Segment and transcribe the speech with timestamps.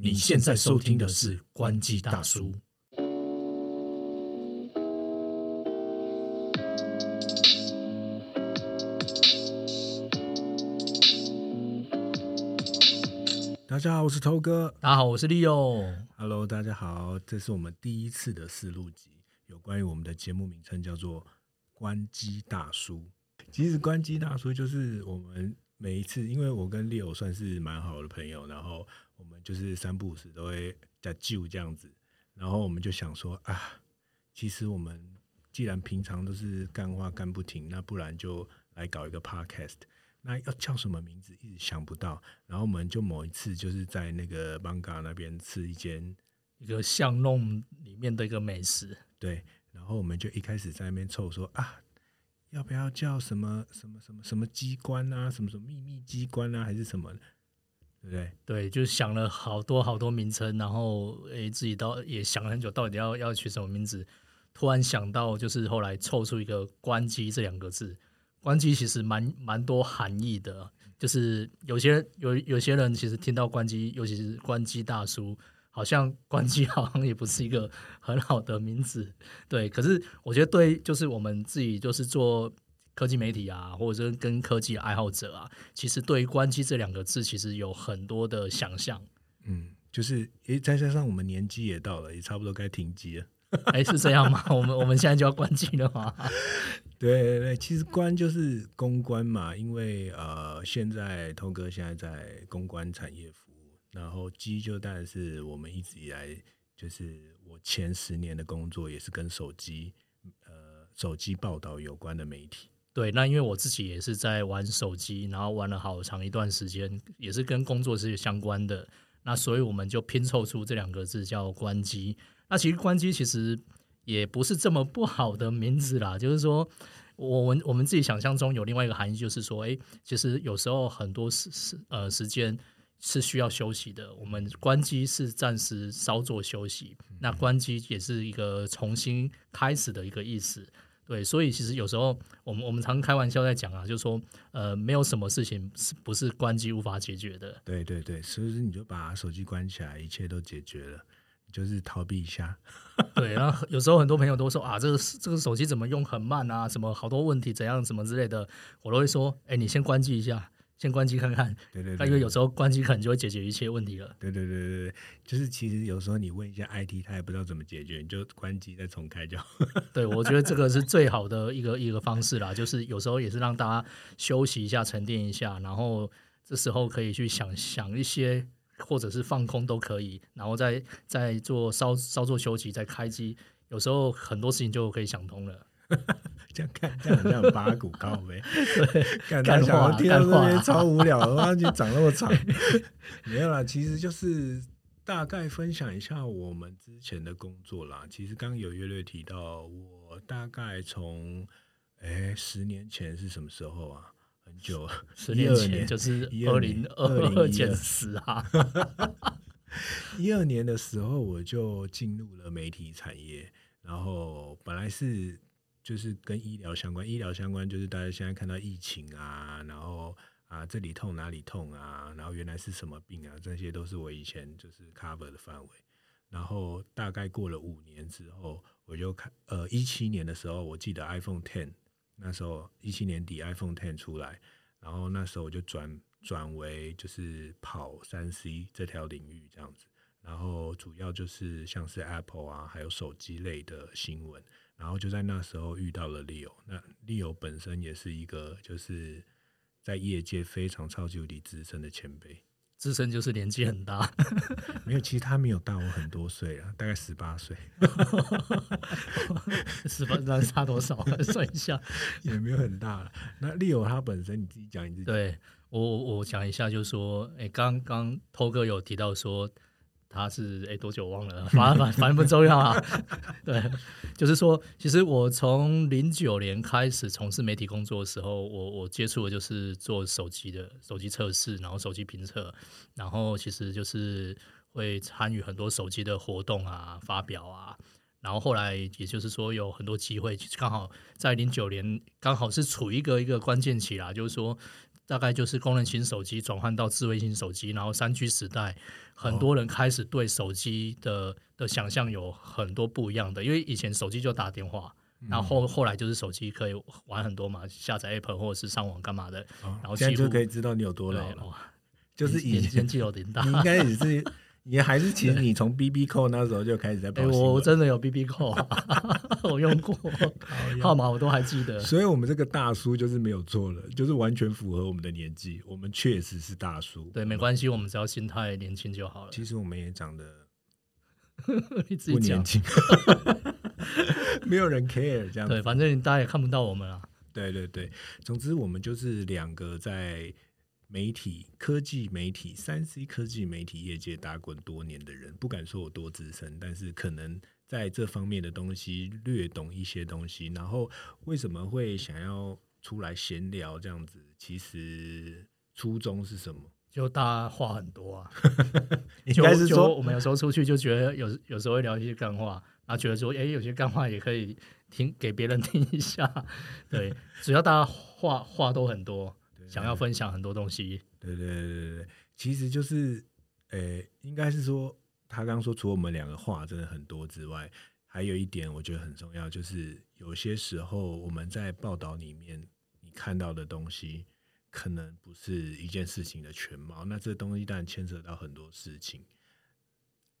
[0.00, 2.54] 你现在收听的是关机大叔。
[13.66, 14.72] 大家好，我是头哥。
[14.78, 16.06] 大家好，我是 Leo。
[16.16, 19.10] Hello，大家好，这是我们第一次的试录集，
[19.48, 21.26] 有关于我们的节目名称叫做
[21.74, 23.04] “关机大叔”。
[23.50, 28.86] 其实“关机大叔”就是我们每一次，因为我跟 Leo 算是蛮好的朋友，然后
[29.16, 31.90] 我们就是三不五时都会在救这样子，
[32.34, 33.80] 然后我们就想说啊，
[34.34, 35.16] 其实我们
[35.52, 39.76] 既然平常都是干话干不停，那不然就来搞一个 Podcast。
[40.20, 46.14] 那要叫什么名字一直想不到，然后我们就某一次就是在那个 Banga 那边吃一间
[46.58, 51.80] 一个巷弄里面的一个美食，对，然后我们就一开始在那边凑说啊，
[52.50, 57.12] 要不要叫什么什么什么什么机关啊，什么什么秘密机关啊，还是什么，
[58.00, 58.32] 对不对？
[58.44, 64.06] 对，就想了好多好多名称，然后诶自己到也想了很久，到底要要取什么名字。
[64.54, 67.96] 突然想到，就是后来凑出一个“关机”这两个字。
[68.40, 75.38] 关机其实蛮蛮多含义的，就是有些有有些人其实听到关机，尤其是关机大叔，
[75.78, 79.14] 好像 关机好像也不是一个很好的名字，
[79.48, 79.68] 对。
[79.68, 82.52] 可是我觉得对，就是我们自己就是做
[82.96, 89.00] 科技媒体啊，或者是跟科技爱好者啊，其实对于关机这两个字，其实有很多的想象。
[89.44, 93.26] 嗯，就是诶，再加上我们年纪也到了，也差不多该停机了。
[93.72, 94.44] 哎，是这样吗？
[94.50, 96.12] 我们我们现在就要关机了吗？
[96.98, 103.47] 对对对，其实关就是公关嘛，因为呃，现在通哥现在在公关产业服务，
[103.92, 106.28] 然后机就当然是我们一直以来
[106.76, 109.94] 就是我前十年的工作也是跟手机
[110.46, 112.68] 呃手机报道有关的媒体。
[112.92, 118.88] 对，那因为我自己也是在玩手机，然后玩了好长一段时间，也是跟工作是相关的，
[119.22, 122.16] 那所以我们就拼凑出这两个字叫关机。
[122.48, 123.58] 那其实关机其实
[124.04, 126.68] 也不是这么不好的名字啦，就是说
[127.14, 132.58] 我们我们自己想象中有另外一个含义，就是说，哎，其实有时候很多时时呃时间
[133.00, 140.66] 是需要休息的，我们关机是暂时稍作休息，那关机也是一个重新开始的一个意思。
[141.06, 144.20] 对，所以其实有时候我们我们常开玩笑在讲啊，就是说，
[144.52, 147.60] 呃，没有什么事情是不是关机无法解决的。
[147.64, 151.00] 对对对，所以你就把手机关起来，一切都解决了。
[151.50, 152.54] 就是逃避一下，
[153.16, 158.46] 对，然后有时候很多朋友都说啊，这个这个手机怎么用很慢啊，什么好多问题怎样什么之类的，
[158.82, 164.14] 我都会说，哎，你先关机一下，先关机看看，对对对，因为有时候关机可能就会解决一切问题了。
[164.18, 164.94] 对对对对对，
[165.24, 169.36] 就是其实有时候你问一下 IT，他也不知道怎么解决，你就关机再重开就。
[169.92, 176.10] 对，我觉得这个是最好的一个一个方式啦，就是有时候也是让大家休息一下、沉淀一下，然后
[176.44, 178.46] 这时候可以去想想一些。
[178.86, 183.36] 或者是放空都可以，然后再再做稍稍作休息，再开机，
[183.70, 185.66] 有时候很多事情就可以想通了。
[186.58, 188.42] 这样看，这样很像八股高呗。
[188.92, 192.28] 对，干话，听到这些超无聊，的话就长那么长。
[193.24, 194.60] 没有啦，其实就是
[195.04, 198.04] 大概分享一下我们之前的工作啦。
[198.10, 201.46] 其实刚有约略提到，我大概从
[202.00, 204.12] 哎十年前是什么时候啊？
[204.44, 208.44] 很久，十年前就是二零二二减十啊。
[210.18, 213.52] 一二年的时候，我就进入了媒体产业，
[213.82, 215.38] 然后本来是
[215.88, 220.14] 就是跟医疗相关，医疗相关就是大家现在看到疫情啊，然后
[220.46, 225.68] 啊这里痛哪里痛啊，然后原来是什么病啊，这些都是我以前就是 cover 的范围。
[226.28, 231.72] 然后大概过了五年之后，我就看呃一七年的时候，我记得 iPhone Ten。
[232.16, 234.38] 那时候一七年底 iPhone Ten 出来，
[234.80, 239.86] 然后那时候我就转转为就是跑三 C 这条领域这样子，
[240.20, 244.44] 然后主要就是像是 Apple 啊，还有手机类的新闻，
[244.78, 249.24] 然后就在那时候遇到了 Leo，那 Leo 本身也是一个就是
[249.82, 252.44] 在业界非常超级无敌资深的前辈。
[252.76, 254.08] 资深就是年纪很大，
[254.86, 257.56] 没有，其实他没有大我很多岁啊，大概十八岁，
[259.86, 261.04] 十八那差多少？
[261.24, 261.82] 算一下，
[262.22, 263.12] 也没有很大了。
[263.40, 265.36] 那 Leo 他本身你自己讲，你自己对
[265.70, 269.50] 我我讲一下，就是说，哎，刚刚涛哥有提到说。
[270.10, 272.82] 他是哎多久忘了， 反正反反正不重要啊。
[273.44, 273.62] 对，
[274.16, 282.52] 就是说，其实我从零九年开始从事媒体工作的时候，我我接触的就是做手机的手机测试，然后手机评测，
[282.94, 284.36] 然后其实就是
[284.72, 287.76] 会参与很多手机的活动啊、发表啊。
[288.20, 294.56] 然后后来也就是说有很多机会，刚好在零九年刚好是处一个一个关键期啦，就是说。
[295.08, 298.76] 大概就是功能型手机转换到智慧型手机，然后三 G 时代，
[299.14, 304.94] 很多人开始对手机的的想象有很多不一样的，因为以前手机就打电话，
[305.26, 306.74] 然后后来就是手机可以
[307.06, 311.46] 玩很多嘛，下载 App 或者是上网干嘛的，然后现在就可以知道你有多老了。
[311.46, 311.56] 哇，
[312.14, 313.50] 就是以年前纪有点大你。
[313.50, 314.22] 应该也是，
[314.70, 317.52] 你还是其实你从 B B 扣那时候就开始在报哎，新闻。
[317.52, 318.66] 我真的有 BB 扣、啊，
[319.44, 319.98] 我用过
[320.82, 321.80] 号码，我都还记得。
[321.80, 327.10] 所以我们这个大叔就是没有错了，就是完全符合我们的年纪，我们确实是大叔。
[327.14, 329.30] 对，没关系，我们只要心态年轻就好了。
[329.32, 330.24] 其实我们也长得
[332.12, 332.60] 不年轻，
[334.44, 335.54] 没有人 care 这样子。
[335.54, 337.00] 对，反正大家也看不到我们啊。
[337.32, 337.90] 对对对，
[338.22, 340.32] 总之我们就是两个在
[340.90, 350.46] 媒体、科技媒体、三 C 科技媒体业界打滚多年的人，不敢说我多资深，但是可能在这方面的东西略懂一些东西。
[350.46, 350.90] 然后
[351.26, 354.18] 为什么会想要出来闲聊这样子？
[354.38, 356.62] 其实初衷是什么？
[356.90, 358.30] 就大家话很多啊，
[359.26, 364.56] 应该是说我们有时候出去就觉得有有时候会聊一些干话，然后觉得说，哎，有些干话也可以
[364.90, 366.26] 听给别人听一下。
[366.88, 369.36] 对，只要大家话话都很多，
[369.68, 371.00] 想要分享很多东西。
[371.18, 373.24] 对对对对对，其实就是，
[373.68, 374.96] 呃，应该是说，
[375.28, 377.70] 他刚刚说，除了我们两个话真的很多之外，
[378.06, 382.66] 还有一点我觉得很重要，就是有些时候我们在报道里面
[383.00, 384.24] 你看到的东西，
[384.70, 389.24] 可能不是一件事情的全貌，那这东西当然牵扯到很多事情。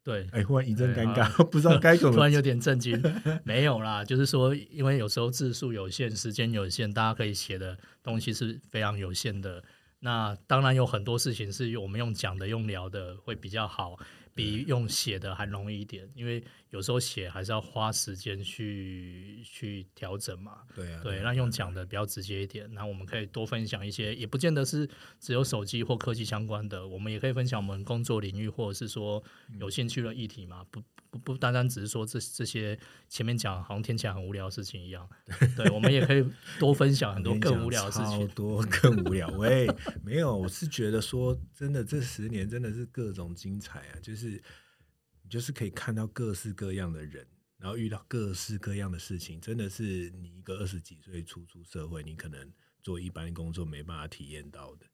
[0.08, 2.98] 对，哎，忽然一阵尴尬， 不知道该怎么 突然有点震惊。
[3.44, 9.62] 没有啦，就是说，因为有时候字数有限，时间有限，大家可以写的东西是非常有限的。
[10.00, 13.98] 那当然有很多事情是我们用讲的、用聊的会比较好，
[14.38, 16.08] 比用写的还容易一点。
[16.14, 20.58] 因为有时候写还是要花时间去去调整嘛。
[20.74, 24.88] 对啊，对，啊那用讲的比较直接一点，那我们可以多分享一些，也不见得是
[25.18, 30.80] 只有手机或科技相关的，我们也可以分享我们工作领域或者是说嗯有兴趣的议题嘛，不
[31.10, 35.08] 不不单单只是说这这些前面讲好像听起来很无聊的事情一样，
[35.56, 36.24] 对，我们也可以
[36.58, 38.28] 多分享很多更无聊的事情。
[38.28, 39.26] 多更无聊。
[39.38, 39.66] 喂，
[40.04, 47.26] 没有，我是觉得说，真的这十年真的是各种精彩啊，就是你就是可以看到各式各样的人，
[47.58, 52.52] 然后遇到各式各样的事情，真的是你一个二十几岁初出社会，你可能
[52.82, 54.86] 做一般工作没办法体验到的。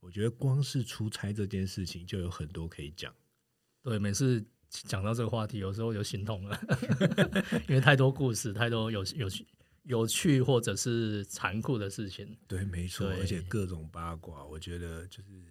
[0.00, 3.14] 我觉得光是出差这件事情就有很多可以讲。
[3.82, 6.60] 对，每次讲到这个话题，有时候就心痛了，
[7.68, 9.46] 因为太多故事，太多有有趣
[9.84, 12.36] 有趣或者是残酷的事情。
[12.46, 15.42] 对，没错，而且各种八卦，我觉得就是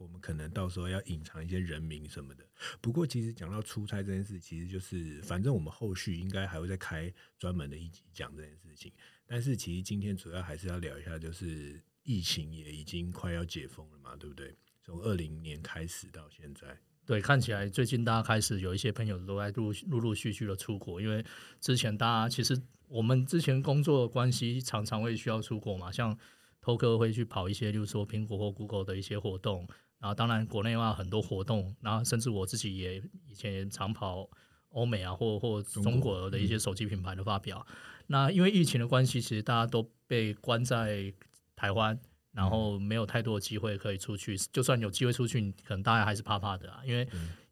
[0.00, 2.44] 我们可能到时候要隐藏一些人名什么的。
[2.80, 8.92] 不过，其实讲到出差这件事，其实就是反正我们后续应该还会再开专门的一集讲这件事情。
[9.26, 14.56] 但是，其实今天主要还是要聊一下，就是疫情也已经快要解封了嘛，对不对？
[14.82, 21.24] 从二零年开始到现在，对，看起来最近大家开始有一些朋友都在陆陆陆续续的出国，因为
[21.60, 26.18] 之前大家其实我们之前工作的关系，常常会需要出国嘛，像
[26.60, 29.68] 偷哥会去跑一些，例如说苹果或 Google 的一些活动，
[30.00, 34.28] 然后当然国内外很多活动，然后甚至我自己也以前也常跑
[34.70, 37.64] 欧美啊，或或中中国国的一些手机品牌的发表。
[38.08, 41.14] 那因为疫情的关系，其实大家都被关在
[41.54, 41.96] 台湾。
[42.32, 47.06] 然后没有太多的机会可以出去，就算有机会出去，你可能大家还是怕怕的啊，因为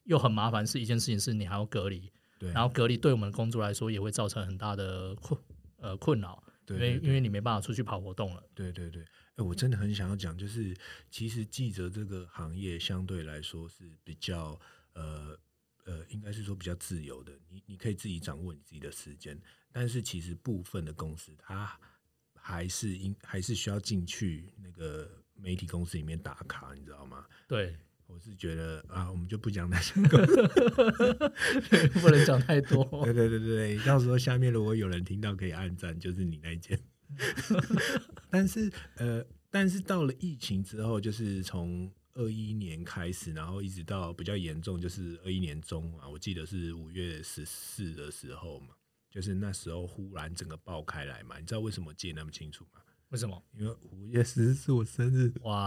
[0.05, 2.09] 又很麻烦，是一件事情是你还要隔离，
[2.39, 5.41] 对，然后隔离对我们的工作来说也会造成很大的困
[5.79, 6.41] 呃困扰，
[6.77, 8.43] 对因为对因为你没办法出去跑活动了。
[8.55, 9.03] 对对对，
[9.37, 10.77] 哎，我真的很想要讲，就是
[11.11, 14.61] 其实记者这个行业相对来说是比较
[14.93, 15.39] 呃
[15.85, 19.41] 呃，应该是说比较自由的，你你可以自己掌握你自己的时间，
[19.73, 21.79] 但是其实部分的公司它
[22.35, 27.27] 还是应还是需要进去那个媒体公司里面打卡，你知道吗？
[27.47, 27.77] 对，
[28.09, 29.93] 我是觉得啊，我们就不讲那些。
[32.01, 32.83] 不能讲太多。
[33.05, 36.79] 对对对对，到时候下面如果有人听到可以按赞，就是你那一件。
[38.31, 48.69] 但是呃，但是到了疫情之后，就是从二一年开始，然后一直到比较严重，就是二一年中啊，我记得是五月十四的时候嘛，
[49.11, 51.39] 就是那时候忽然整个爆开来嘛。
[51.39, 52.81] 你知道为什么记得那么清楚吗？
[53.11, 53.43] 为什么？
[53.59, 55.67] 因为五月十四是我生日，哇，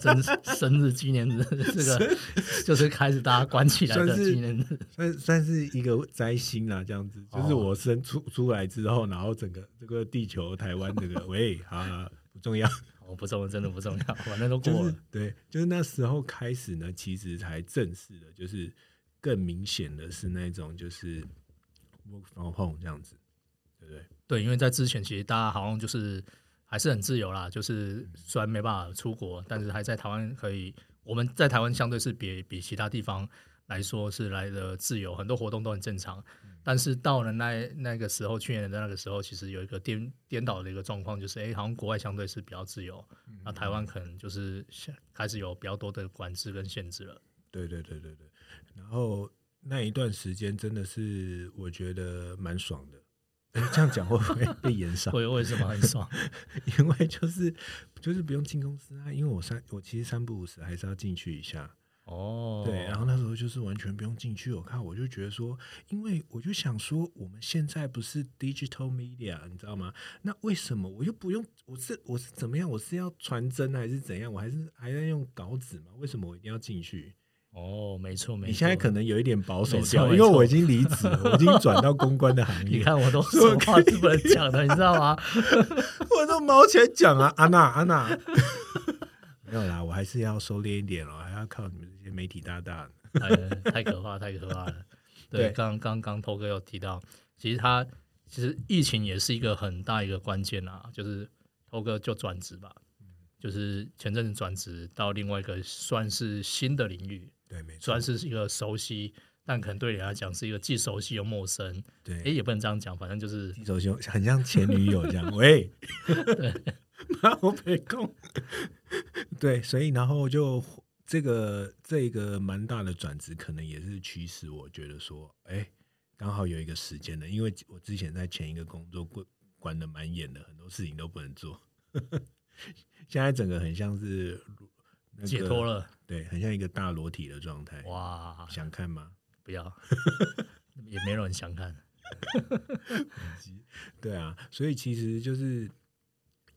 [0.00, 1.42] 真是生日纪念日，
[1.74, 2.16] 这个
[2.64, 4.78] 就是开始大家关起来的纪念日。
[4.90, 12.68] 算算是一个灾星啦，这样子，就是哦我生出出来之后，然后整个这个地球、台湾这个，喂 啊，不重要，
[13.00, 14.94] 哦，不重要，真的不重要，反正都就是过了。
[15.10, 18.72] 对，就是那时候开始呢，其实才正式的，就是
[19.20, 21.20] 更明显的是那种就是
[22.08, 23.16] work from home 这样子，
[23.80, 24.04] 对不对？
[24.28, 26.22] 对，因为在之前其实大家好像就是
[26.68, 27.50] 还是很自由啦。
[27.50, 30.72] 就是虽然没办法出国，但是还在台湾可以。
[31.02, 33.26] 我们在台湾相对是比比其他地方
[33.66, 36.22] 来说是来的自由，很多活动都很正常。
[36.62, 43.02] 但是到了那那个时候，去年的那个时候，其实有一个颠颠倒的一个状况，就是哎，好像国外相对是比较自由，
[43.42, 44.62] 那台湾可能就是
[45.14, 47.18] 开始有比较多的管制跟限制了。
[47.50, 48.30] 对对对对对。
[48.74, 53.02] 然后那一段时间真的是我觉得蛮爽的。
[53.52, 55.12] 这样讲会不会 被延上？
[55.12, 56.08] 会为什么很爽？
[56.78, 57.52] 因为就是
[58.00, 61.74] 就是不用进公司啊，因为我三我其实三不五时还是要进去一下。
[62.04, 64.50] 哦，对，然后那时候就是完全不用进去。
[64.54, 69.92] 我看我就觉得说，因为我就想说，我们现在不是 digital media，你知道吗？
[70.22, 71.44] 那为什么我又不用？
[71.66, 72.70] 我是我是怎么样？
[72.70, 74.32] 我是要传真还是怎样？
[74.32, 75.92] 我还是还在用稿纸吗？
[75.98, 77.14] 为什么我一定要进去？
[77.58, 78.46] 哦，没错，没错。
[78.46, 82.78] 你现在可能有一点保守掉，因为我已经离职了，我已经转到公关的行业。
[82.78, 85.16] 你看，我都 说话是不能讲的，你知道吗？
[86.16, 88.08] 我都毛起来讲啊，安娜，安娜。
[89.50, 92.88] 没有啦，我还是要收敛一点哦，还要靠你们这些媒体大大。
[93.14, 93.28] 哎，
[93.72, 94.74] 太可怕，太可怕了。
[95.30, 97.02] 对，刚刚刚头哥有提到，
[97.36, 97.84] 其实他
[98.28, 101.28] 其实疫情也是一个很大一个关键啊，就是
[101.70, 102.70] 头哥就转职吧，
[103.40, 109.14] 就是前阵子转职到另外一个算是新的领域，对，没错，算是一个熟悉，
[109.44, 111.82] 但可能对你来讲是一个既熟悉又陌生。
[112.02, 115.30] 对，哎，也不能这样讲，反正就是既熟悉，很像前女友这样。
[115.34, 115.70] 喂
[116.06, 116.74] 对。
[117.40, 118.12] 我被控，
[119.38, 120.62] 对，所以然后就
[121.06, 125.66] 这个这个蛮大的转职，可能也是驱使我觉得说，哎，
[126.16, 129.26] 刚好有一个时间的，因为我之前在前一个工作管
[129.58, 131.60] 管的蛮严的，很多事情都不能做，
[133.08, 134.40] 现在整个很像是
[135.24, 137.82] 解脱了，对，很像一个大裸体的状态。
[137.82, 139.12] 哇，想看吗？
[139.42, 139.72] 不要，
[140.84, 141.76] 也没人想看。
[144.00, 145.70] 对啊，所以其实就是。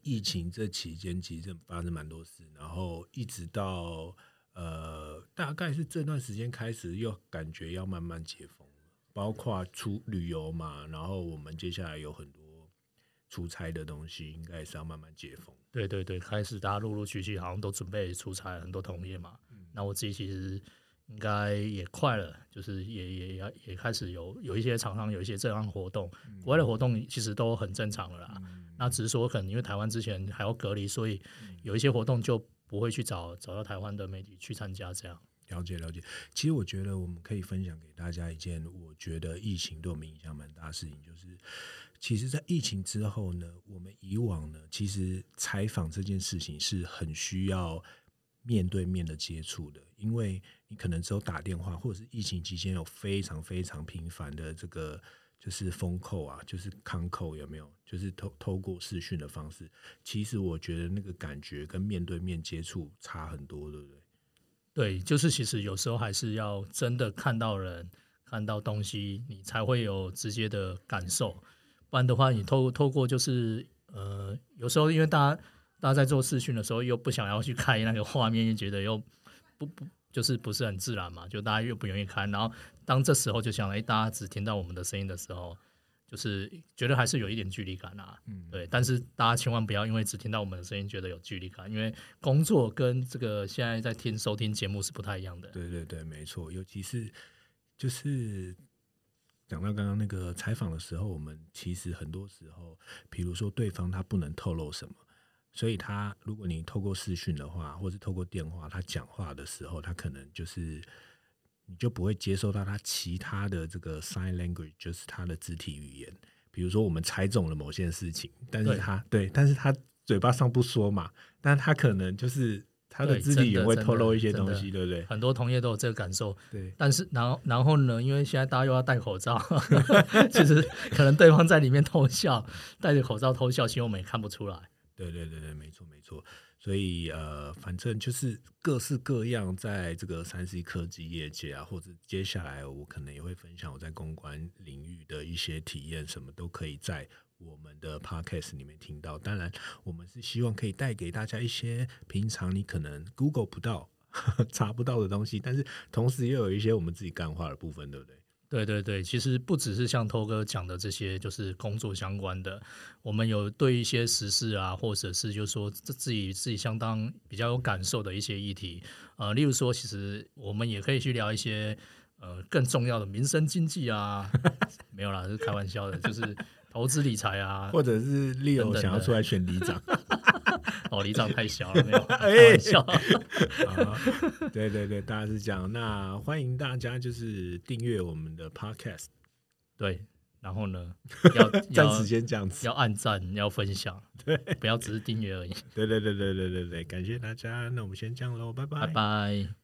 [0.03, 4.17] 疫情这期间其实发生蛮多事，然后一直到
[4.53, 8.67] 呃，大概是这段时间开始，又感觉要慢慢解封
[9.13, 12.40] 包括出旅游嘛，然后我们接下来有很多
[13.31, 15.55] 出差的东西，应该是要慢慢解封。
[15.71, 19.35] 对对对，开始大家陆陆续续好像都准备出差，很多同业嘛。
[19.73, 20.61] 那我自己其实
[21.07, 26.11] 应该也快了，就是也也也也开始有有一些厂商有一些这样活动，
[26.43, 28.41] 国外的活动其实都很正常了啦。
[28.77, 31.21] 那只是说，可能因为台湾之前还要隔离，所以
[31.63, 34.93] 有一些活动就不会去找找到台湾的媒体去参加。
[34.93, 35.17] 这样
[35.51, 36.01] 了解了解。
[36.33, 41.37] 其实我觉得我们可以分享给大家一件，我觉得疫情对我们影响蛮大的事情，就是
[41.99, 47.83] 其实，在疫情之后呢，我们以往呢，其实采访这件事情是很需要
[48.41, 54.99] 面对面的接触的，因为你可能只有打电话，或者是疫情期间有非常非常频繁的这个。
[55.43, 57.67] 就是封扣啊，就是康扣有没有？
[57.83, 59.67] 就是透透过视讯的方式，
[60.03, 63.97] 其实我觉得那个感觉跟面对面接触差很多，对不对？
[64.73, 67.89] 对，就是其实有时候还是要真的看到人、
[68.25, 71.43] 看到东西，你才会有直接的感受。
[71.89, 75.41] 不然的话，你透透过就是呃，有时候因为大家
[75.79, 79.01] 大家在做视讯的时候，又不想要去看那个画面，又觉得又
[79.57, 79.85] 不不。
[80.11, 85.57] 就是不是很自然嘛，就大家又不愿意看，然后当这时候就想，哎，大家只听到我们的声音的时候，
[86.11, 88.67] 就是觉得还是有一点距离感啊，嗯，对。
[88.67, 95.49] 但是大家千万不要因为只听到我们的声音觉得有距离感，因为工作跟这个现在在听收听节目是不太一样的。
[95.51, 96.51] 对对对，没错。
[96.51, 97.09] 尤其是
[97.77, 98.53] 就是
[99.47, 102.77] 讲到刚刚那个采访的时候，我们其实很多时候，
[103.09, 104.93] 比如说对方他不能透露什么。
[105.53, 110.81] 所以他，如果你透过视讯的话，或是透过电话，他讲话的时候，他可能就是
[111.71, 116.13] 你就不会接受到他其他的这个 sign language，就是他的肢体语言。
[116.51, 119.73] 比如说，我们猜中了某件事情，但是他对，但是他
[120.05, 121.09] 嘴巴上不说嘛，
[121.39, 125.05] 但他可能就是他的肢体语言会透露一些东西，对不对？
[125.05, 126.35] 很多同业都有这个感受。
[126.51, 129.41] 对，但是然后然后呢，因为现在大家又要戴口罩，
[130.29, 132.45] 其实可能对方在里面偷笑，
[132.81, 134.70] 戴着口罩偷笑，其实我们也看不出来。
[135.09, 136.23] 对对对对，没错没错，
[136.59, 149.17] 所以呃，反正就是各式各样，在这个三 C 科技业界啊，或者接下来我可能也会分享我在公关领域的一些体验，什么都可以在我们的 Podcast 里面听到。
[149.17, 149.51] 当然，
[149.83, 153.89] 我们是希望可以带给大家一些平常你可能 Google 不到、
[154.53, 158.20] 查不到的东西，但是同时又有一些我们自己干化的部分，对不对？
[158.51, 162.61] 对对对，其实不只是像涛哥讲的这些，就是工作相关的。
[163.01, 168.83] 我们有对一些时事啊，或者是就是说自己自己相当比较有感受的一些议题，
[169.15, 171.77] 呃，例如说，其实我们也可以去聊一些
[172.19, 174.29] 呃更重要的民生经济啊，
[174.91, 176.35] 没有啦，是开玩笑的，就是
[176.73, 179.81] 投资理财啊，或者是等的想要出来选里长
[180.91, 182.79] 哦，你长太小了，没有， 开哎玩笑。
[183.67, 183.97] 啊，
[184.51, 185.71] 对对对，大家是这样。
[185.71, 189.05] 那欢迎大家就是订阅我们的 Podcast，
[189.77, 190.05] 对，
[190.39, 190.93] 然后呢，
[191.35, 192.65] 要要暂时先这样子。
[192.65, 195.53] 要按赞，要分享，对不要只是订阅而已。
[195.73, 199.60] 对对对对对对对，感谢大家，那我们先这样喽，拜拜拜。